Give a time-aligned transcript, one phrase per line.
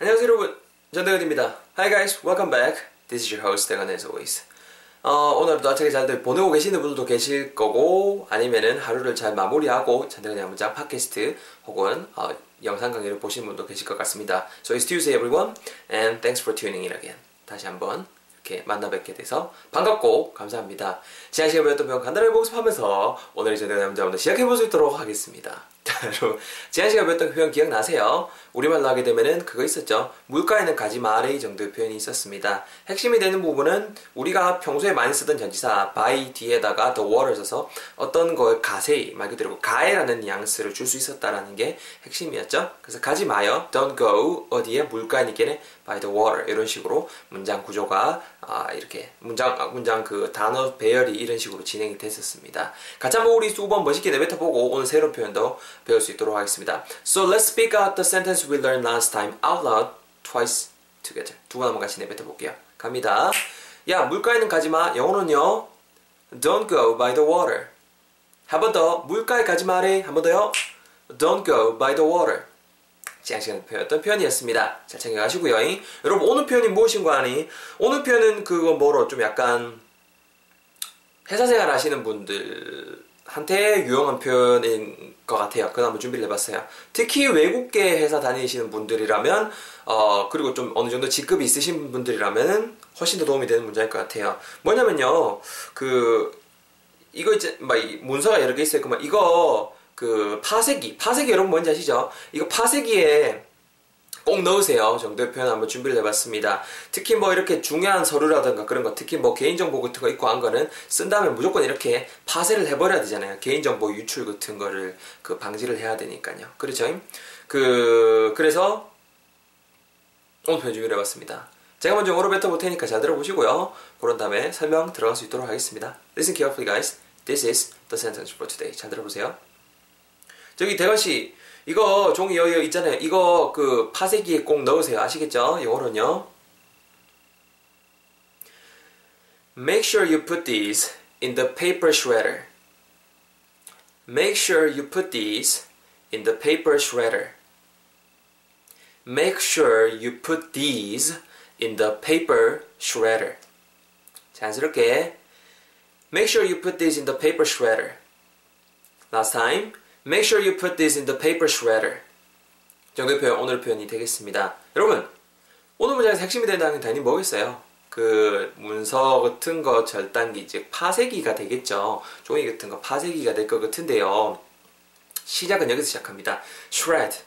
[0.00, 0.56] 안녕하세요 여러분.
[0.94, 1.56] 전대건입니다.
[1.76, 2.80] Hi guys, welcome back.
[3.08, 4.44] This is your host 대건 as always.
[5.02, 10.72] 어, 오늘도 아차게 잘들 보내고 계시는 분들도 계실 거고 아니면은 하루를 잘 마무리하고 전대건의 문장
[10.72, 11.36] 팟캐스트
[11.66, 12.30] 혹은 어,
[12.64, 14.46] 영상 강의를 보신 분도 계실 것 같습니다.
[14.64, 15.54] So it's Tuesday everyone
[15.92, 17.18] and thanks for tuning in again.
[17.44, 18.06] 다시 한번
[18.42, 21.02] 이렇게 만나 뵙게 돼서 반갑고 감사합니다.
[21.30, 25.62] 지난 시간에 배웠던 표현 간단하게 복습하면서 오늘 이제 내가 남자분들 시작해 볼 수 있도록 하겠습니다
[26.70, 28.28] 지난 시간에 배웠던 표현 기억나세요?
[28.52, 30.12] 우리말로 하게 되면은 그거 있었죠.
[30.26, 32.64] 물가에는 가지 마레이 정도의 표현이 있었습니다.
[32.88, 38.60] 핵심이 되는 부분은 우리가 평소에 많이 쓰던 전치사 by 뒤에다가 the water 써서 어떤 걸
[38.60, 42.72] 가세히 말 그대로 가해라는 뉘앙스를 줄 수 있었다라는 게 핵심이었죠.
[42.82, 43.68] 그래서 가지 마요.
[43.70, 49.54] don't go 어디에 물가에 있게는 by the water 이런 식으로 문장 구조가 아, 이렇게 문장
[49.60, 52.72] 아, 문장 그 단어 배열이 이런 식으로 진행이 됐었습니다.
[52.98, 56.84] 같이 한번 우리 수번 멋있게 내뱉어 보고 오늘 새로운 표현도 배울 수 있도록 하겠습니다.
[57.04, 59.90] So let's speak out the sentence we learned last time out loud
[60.22, 60.70] twice
[61.02, 61.36] together.
[61.48, 62.54] 두 번 한번 같이 내뱉어 볼게요.
[62.78, 63.30] 갑니다.
[63.88, 64.94] 야 물가에는 가지 마.
[64.94, 65.68] 영어는요.
[66.40, 67.66] Don't go by the water.
[68.46, 68.98] 한 번 더.
[68.98, 70.00] 물가에 가지 마래.
[70.00, 70.52] 한 번 더요.
[71.18, 72.44] Don't go by the water.
[73.22, 74.78] 지난 시간에 배웠던 표현이었습니다.
[74.86, 75.54] 잘 챙겨가시고요.
[76.04, 79.78] 여러분 오늘 표현이 무엇인가 하니 오늘 표현은 그거 뭐로 좀 약간
[81.30, 85.68] 회사 생활 하시는 분들한테 유용한 표현인 것 같아요.
[85.68, 86.66] 그거 한번 준비를 해봤어요.
[86.92, 89.52] 특히 외국계 회사 다니시는 분들이라면
[89.84, 94.36] 어 그리고 좀 어느 정도 직급이 있으신 분들이라면 훨씬 더 도움이 되는 문제일 것 같아요.
[94.62, 95.40] 뭐냐면요,
[95.72, 96.32] 그
[97.12, 98.82] 이거 이제 막 문서가 여러 개 있어요.
[98.82, 102.10] 그만 이거 그 파쇄기, 파쇄기 여러분 뭔지 아시죠?
[102.32, 103.44] 이거 파쇄기에
[104.24, 106.62] 꼭 넣으세요 정도의 표현 한번 준비를 해봤습니다.
[106.92, 110.68] 특히 뭐 이렇게 중요한 서류라든가 그런 거, 특히 뭐 개인정보 같은 거 있고 한 거는
[110.88, 113.38] 쓴 다음에 무조건 이렇게 파쇄를 해버려야 되잖아요.
[113.40, 116.46] 개인정보 유출 같은 거를 그 방지를 해야 되니까요.
[116.56, 117.00] 그렇죠?
[117.46, 118.92] 그, 그래서
[120.46, 121.48] 오늘 표현 준비를 해봤습니다.
[121.80, 123.72] 제가 먼저 영어로 뱉어볼 테니까 잘 들어보시고요.
[124.00, 125.96] 그런 다음에 설명 들어갈 수 있도록 하겠습니다.
[126.16, 126.98] Listen carefully guys.
[127.24, 128.76] This is the sentence for today.
[128.76, 129.34] 잘 들어보세요.
[130.56, 131.34] 저기 대건 씨,
[131.66, 132.94] 이거 종이 여기 있잖아요.
[132.94, 135.00] 이거 그 파쇄기에 꼭 넣으세요.
[135.00, 135.60] 아시겠죠?
[135.62, 136.28] 영어로는요.
[139.56, 142.44] Make sure you put these in the paper shredder.
[144.08, 145.66] Make sure you put these
[146.12, 147.28] in the paper shredder.
[149.06, 151.18] Make sure you put these
[151.58, 153.36] in the paper shredder.
[154.32, 155.16] 자연스럽게
[156.12, 157.92] Make sure you put these in the paper shredder.
[159.12, 159.72] Last time.
[160.06, 162.00] Make sure you put this in the paper shredder.
[162.94, 164.54] 정도의 표현, 오늘 표현이 되겠습니다.
[164.76, 165.06] 여러분,
[165.78, 167.62] 오늘 문장에서 핵심이 된다는 게 당연히 뭐겠어요?
[167.88, 172.02] 그 문서 같은 거 절단기, 즉 파쇄기가 되겠죠.
[172.24, 174.40] 종이 같은 거 파쇄기가 될 것 같은데요.
[175.24, 176.40] 시작은 여기서 시작합니다.
[176.72, 177.18] shred,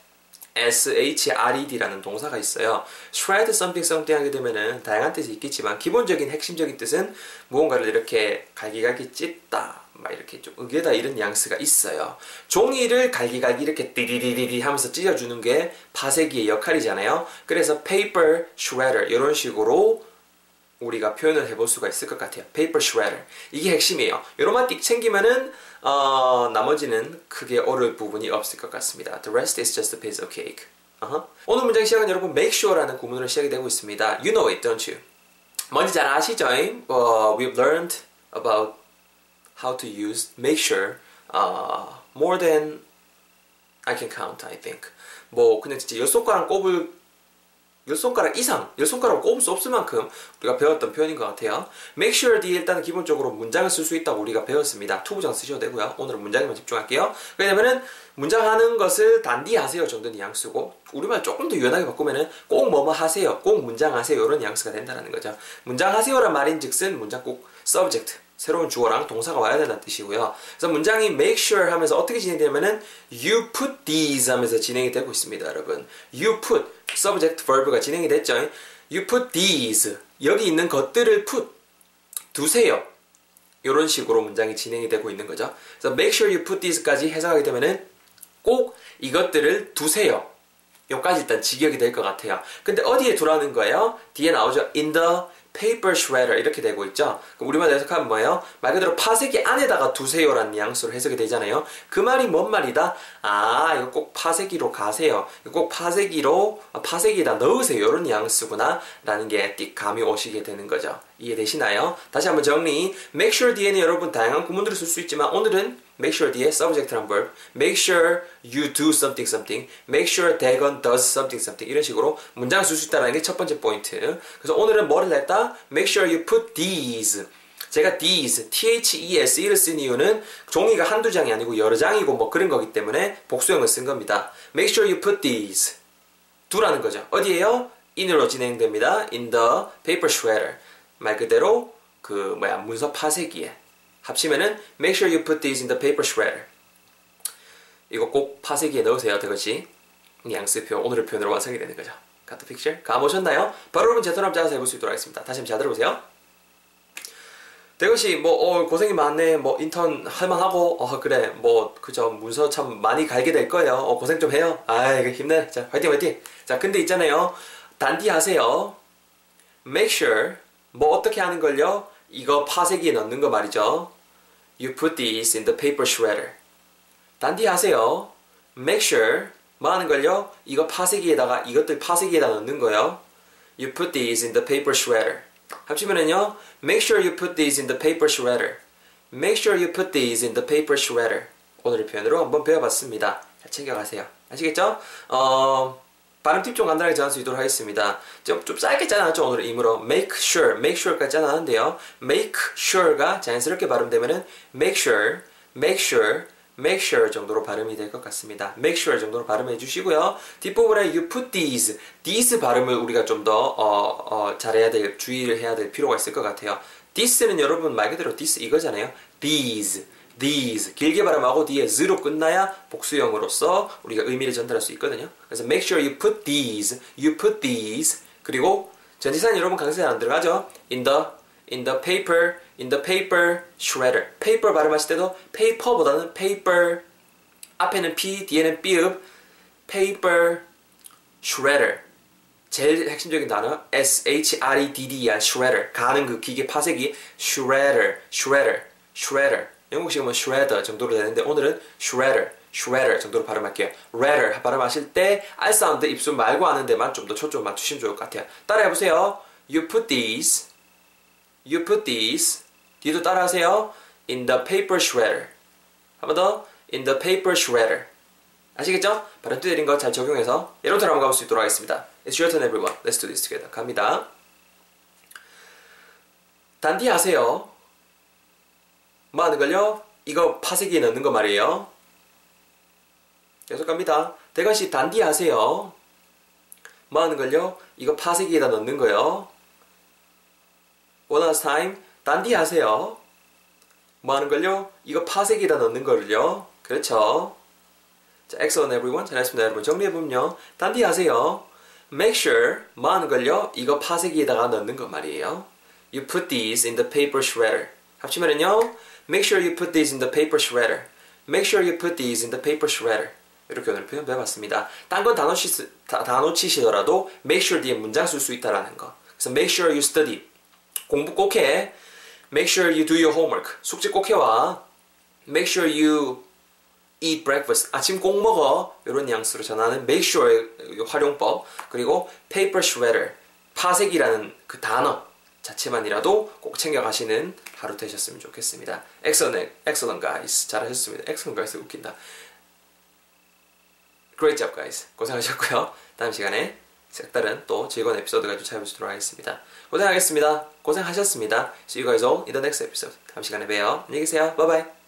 [0.56, 2.84] S-H-R-E-D라는 동사가 있어요.
[3.12, 7.14] shred something something 하게 되면은 다양한 뜻이 있겠지만 기본적인 핵심적인 뜻은
[7.48, 12.16] 무언가를 이렇게 갈기갈기 찢다, 막 이렇게 좀 으게다 이런 뉘앙스가 있어요.
[12.48, 17.26] 종이를 갈기갈기 이렇게 띠리리리리 하면서 찢어주는 게 파쇄기의 역할이잖아요.
[17.46, 20.04] 그래서 paper shredder 이런 식으로
[20.84, 22.44] 우리가 표현을 해볼 수가 있을 것 같아요.
[22.52, 24.22] paper shredder 이게 핵심이에요.
[24.38, 25.52] 요런만 띡 챙기면은
[25.82, 29.20] 어, 나머지는 크게 어려울 부분이 없을 것 같습니다.
[29.20, 30.66] The rest is just a piece of cake.
[31.02, 31.26] Uh-huh.
[31.46, 34.18] 오늘 문장 시작은 여러분 make sure라는 구문으로 시작이 되고 있습니다.
[34.20, 35.00] You know it, don't you?
[35.70, 36.46] 뭔지 잘 아시죠?
[36.46, 38.02] Uh, we've learned
[38.32, 38.76] about
[39.62, 40.98] how to use make sure
[41.32, 42.80] uh, more than
[43.84, 44.88] I can count, I think.
[45.30, 46.90] 뭐 그냥 진짜 열 손가락 꼽을
[47.86, 50.08] 열 손가락 이상, 열 손가락을 꼽을 수 없을 만큼
[50.40, 51.68] 우리가 배웠던 표현인 것 같아요.
[51.98, 55.02] make sure 뒤에 일단은 기본적으로 문장을 쓸 수 있다고 우리가 배웠습니다.
[55.02, 55.94] 투부정 쓰셔도 되고요.
[55.98, 57.14] 오늘은 문장에만 집중할게요.
[57.36, 57.82] 왜냐면은
[58.14, 63.38] 문장 하는 것을 단디 하세요 정도 뉘앙스고 우리말 조금 더 유연하게 바꾸면은 꼭 뭐뭐 하세요,
[63.40, 65.36] 꼭 문장 하세요 이런 뉘앙스가 된다는 거죠.
[65.64, 70.34] 문장 하세요란 말인즉슨 문장 꼭 subject 새로운 주어랑 동사가 와야 된다는 뜻이고요.
[70.58, 75.86] 그래서 문장이 make sure 하면서 어떻게 진행되냐면은 you put these 하면서 진행이 되고 있습니다, 여러분.
[76.12, 76.64] you put
[76.98, 78.34] subject verb가 진행이 됐죠.
[78.90, 81.48] you put these 여기 있는 것들을 put
[82.32, 82.82] 두세요.
[83.62, 85.54] 이런 식으로 문장이 진행이 되고 있는 거죠.
[85.80, 87.86] 그래서 make sure you put these까지 해석하게 되면은
[88.42, 90.30] 꼭 이것들을 두세요.
[90.90, 92.40] 여기까지 일단 직역이 될 것 같아요.
[92.62, 93.98] 근데 어디에 두라는 거예요?
[94.12, 94.70] 뒤에 나오죠.
[94.76, 95.06] in the
[95.54, 97.20] paper shredder 이렇게 되고 있죠.
[97.38, 98.42] 그럼 우리말 해석하면 뭐예요?
[98.60, 101.64] 말 그대로 파쇄기 안에다가 두세요라는 뉘앙스로 해석이 되잖아요.
[101.88, 102.94] 그 말이 뭔 말이다?
[103.22, 105.26] 아 이거 꼭 파쇄기로 가세요.
[105.46, 107.78] 이거 꼭 파쇄기로 파쇄기에다 넣으세요.
[107.86, 110.98] 이런 뉘앙스구나 라는 게 띡 감이 오시게 되는 거죠.
[111.18, 111.96] 이해되시나요?
[112.10, 112.94] 다시 한번 정리.
[113.14, 117.30] make sure 뒤에는 여러분 다양한 구문들을 쓸 수 있지만 오늘은 make sure 뒤에 subject랑 verb,
[117.54, 122.64] make sure you do something something, make sure 대건 does something something 이런 식으로 문장을
[122.64, 124.20] 쓸 수 있다는 게 첫 번째 포인트.
[124.40, 125.56] 그래서 오늘은 뭐를 했다?
[125.70, 127.26] make sure you put these.
[127.70, 133.16] 제가 these, t-h-e-s-e를 쓴 이유는 종이가 한두 장이 아니고 여러 장이고 뭐 그런 거기 때문에
[133.26, 134.30] 복수형을 쓴 겁니다.
[134.54, 135.74] make sure you put these.
[136.48, 137.04] 두라는 거죠.
[137.10, 137.70] 어디에요?
[137.96, 139.08] in으로 진행됩니다.
[139.12, 140.54] in the paper shredder.
[140.98, 143.56] 말 그대로 그 뭐야 문서 파쇄기에
[144.04, 146.46] 합치면은 make sure you put these in the paper shredder.
[147.90, 149.18] 이거 꼭 파쇄기에 넣으세요.
[149.18, 149.66] 그것이
[150.30, 151.92] 양수표 오늘의 표현으로 완성이 되는 거죠.
[152.26, 153.52] 카트 픽처 감오셨나요?
[153.72, 155.22] 바로 여러분 제대로 한번 짜서 해볼 수 있도록 하겠습니다.
[155.22, 156.14] 다시 한번 잘 들어보세요.
[157.78, 163.06] 대것이 뭐 어, 고생이 많네 뭐 인턴 할만하고 어 그래 뭐 그저 문서 참 많이
[163.06, 167.34] 갈게 될 거예요 어 고생 좀 해요 아이 힘내 자 화이팅 화이팅 자 근데 있잖아요
[167.78, 168.76] 단디 하세요
[169.66, 170.36] make sure
[170.70, 173.90] 뭐 어떻게 하는 걸요 이거 파쇄기에 넣는 거 말이죠
[174.60, 176.30] you put these in the paper shredder
[177.18, 178.10] 단디 하세요
[178.56, 179.28] make sure
[179.58, 183.00] 뭐 하는 걸요 이거 파쇄기에다가 이것들 파쇄기에다 넣는 거요
[183.58, 185.22] you put these in the paper shredder
[185.66, 188.56] 합치면은요, make sure you put these in the paper shredder.
[189.12, 191.26] make sure you put these in the paper shredder.
[191.62, 193.22] 오늘의 표현으로 한번 배워봤습니다.
[193.40, 194.06] 잘 챙겨가세요.
[194.30, 194.78] 아시겠죠?
[195.08, 195.83] 어,
[196.24, 198.00] 발음 팁 좀 간단하게 전할 수 있도록 하겠습니다.
[198.24, 199.82] 좀, 좀 짧게 짜놨죠, 오늘 임으로.
[199.84, 201.78] make sure, make sure까지 짜놨는데요.
[202.02, 204.24] make sure가 자연스럽게 발음되면은
[204.54, 205.20] make sure,
[205.54, 206.22] make sure,
[206.58, 208.54] make sure 정도로 발음이 될 것 같습니다.
[208.56, 210.16] make sure 정도로 발음해 주시고요.
[210.40, 215.54] 뒷부분에 you put these, these 발음을 우리가 좀 더 어, 어, 잘해야 될, 주의를 해야
[215.54, 216.58] 될 필요가 있을 것 같아요.
[216.94, 218.90] this는 여러분 말 그대로 this 이거잖아요.
[219.20, 219.84] these,
[220.18, 225.08] these 길게 발음하고 뒤에 z로 끝나야 복수형으로서 우리가 의미를 전달할 수 있거든요.
[225.28, 230.48] 그래서 make sure you put these, you put these 그리고 전지사는 여러분 강세에 안 들어가죠.
[230.72, 231.04] in the
[231.52, 234.06] in the paper, in the paper shredder.
[234.20, 236.80] paper 발음하실 때도 paper보다는 paper
[237.58, 239.02] 앞에는 p, 뒤에는 비읍
[239.66, 240.40] paper
[241.22, 241.80] shredder.
[242.50, 245.72] 제일 핵심적인 단어 S H R E D D R shredder.
[245.72, 248.62] 가는 그 기계 파쇄기 shredder, shredder,
[248.94, 249.53] shredder.
[249.74, 252.30] 영국식은 뭐 shredder 정도로 되는데 오늘은 shredder.
[252.54, 253.70] shredder 정도로 발음할게요.
[253.92, 258.04] redder 발음하실 때 R 사운드 입술 말고 하는 데만 좀 더 초점 맞추시면 좋을 것
[258.04, 258.26] 같아요.
[258.46, 259.20] 따라해 보세요.
[259.50, 260.46] You put these
[261.46, 262.44] You put these
[262.80, 263.74] 뒤도 따라하세요.
[264.08, 265.26] In the paper shredder.
[266.00, 266.46] 한번 더.
[266.72, 267.86] In the paper shredder.
[268.56, 269.04] 아시겠죠?
[269.22, 271.86] 발음 두드린 거 잘 적용해서 예로부터 한번 가볼 수 있도록 하겠습니다.
[272.06, 272.72] It's your turn everyone.
[272.84, 273.50] Let's do this together.
[273.50, 274.06] 갑니다.
[276.60, 277.48] 단디 하세요.
[279.14, 279.80] 뭐 하는 걸요?
[280.06, 281.68] 이거 파쇄기에 넣는 거 말이에요.
[283.46, 284.14] 계속 갑니다.
[284.34, 285.72] 대건씨 단디 하세요.
[286.88, 287.56] 뭐 하는 걸요?
[287.76, 289.28] 이거 파쇄기에다 넣는 거요.
[291.06, 291.76] One last time.
[292.02, 292.96] 단디 하세요.
[294.00, 294.72] 뭐 하는 걸요?
[294.82, 296.48] 이거 파쇄기에다 넣는 거를요.
[296.64, 297.36] 그렇죠.
[298.26, 299.08] 자, excellent everyone.
[299.08, 299.62] 잘했습니다, 여러분.
[299.62, 300.36] 정리해보면요.
[300.58, 301.46] 단디 하세요.
[301.92, 303.52] Make sure, 뭐 하는 걸요?
[303.54, 305.46] 이거 파쇄기에다가 넣는 거 말이에요.
[305.92, 307.68] You put these in the paper shredder.
[307.98, 308.74] 합치면은요.
[309.08, 310.88] Make sure you put these in the paper shredder.
[311.26, 313.10] Make sure you put these in the paper shredder.
[313.50, 314.68] 이렇게 오늘 표현 배워봤습니다.
[314.88, 318.94] 딴건 단어, 치, 단어 치시더라도 make sure 뒤에 문장 쓸 수 있다라는 거.
[319.16, 320.22] 그래서 make sure you study.
[320.88, 321.72] 공부 꼭 해.
[322.32, 323.56] Make sure you do your homework.
[323.62, 324.64] 숙제 꼭 해와.
[325.28, 326.24] Make sure you
[327.00, 327.68] eat breakfast.
[327.72, 328.76] 아침 꼭 먹어.
[328.86, 330.48] 이런 뉘앙스로 전하는 make sure의
[330.86, 331.44] 활용법.
[331.68, 333.12] 그리고 paper shredder.
[333.54, 335.06] 파쇄기라는 그 단어
[335.44, 338.82] 자체만이라도 꼭 챙겨가시는 하루 되셨으면 좋겠습니다.
[339.04, 340.48] excellent, excellent guys.
[340.48, 341.04] 잘하셨습니다.
[341.10, 341.94] excellent guys 웃긴다.
[344.18, 344.52] great job.
[344.96, 345.72] 고생하셨고요.
[345.96, 346.58] 다음 시간에
[346.90, 349.42] 색다른 또 즐거운 에피소드 가지고 찾아뵙도록 하겠습니다.
[349.70, 350.48] 고생하겠습니다.
[350.62, 351.52] 고생하셨습니다.
[351.68, 352.96] See you guys all in the next episode.
[353.12, 353.84] 다음 시간에 봬요.
[353.86, 354.34] 안녕히 계세요.
[354.36, 354.83] Bye.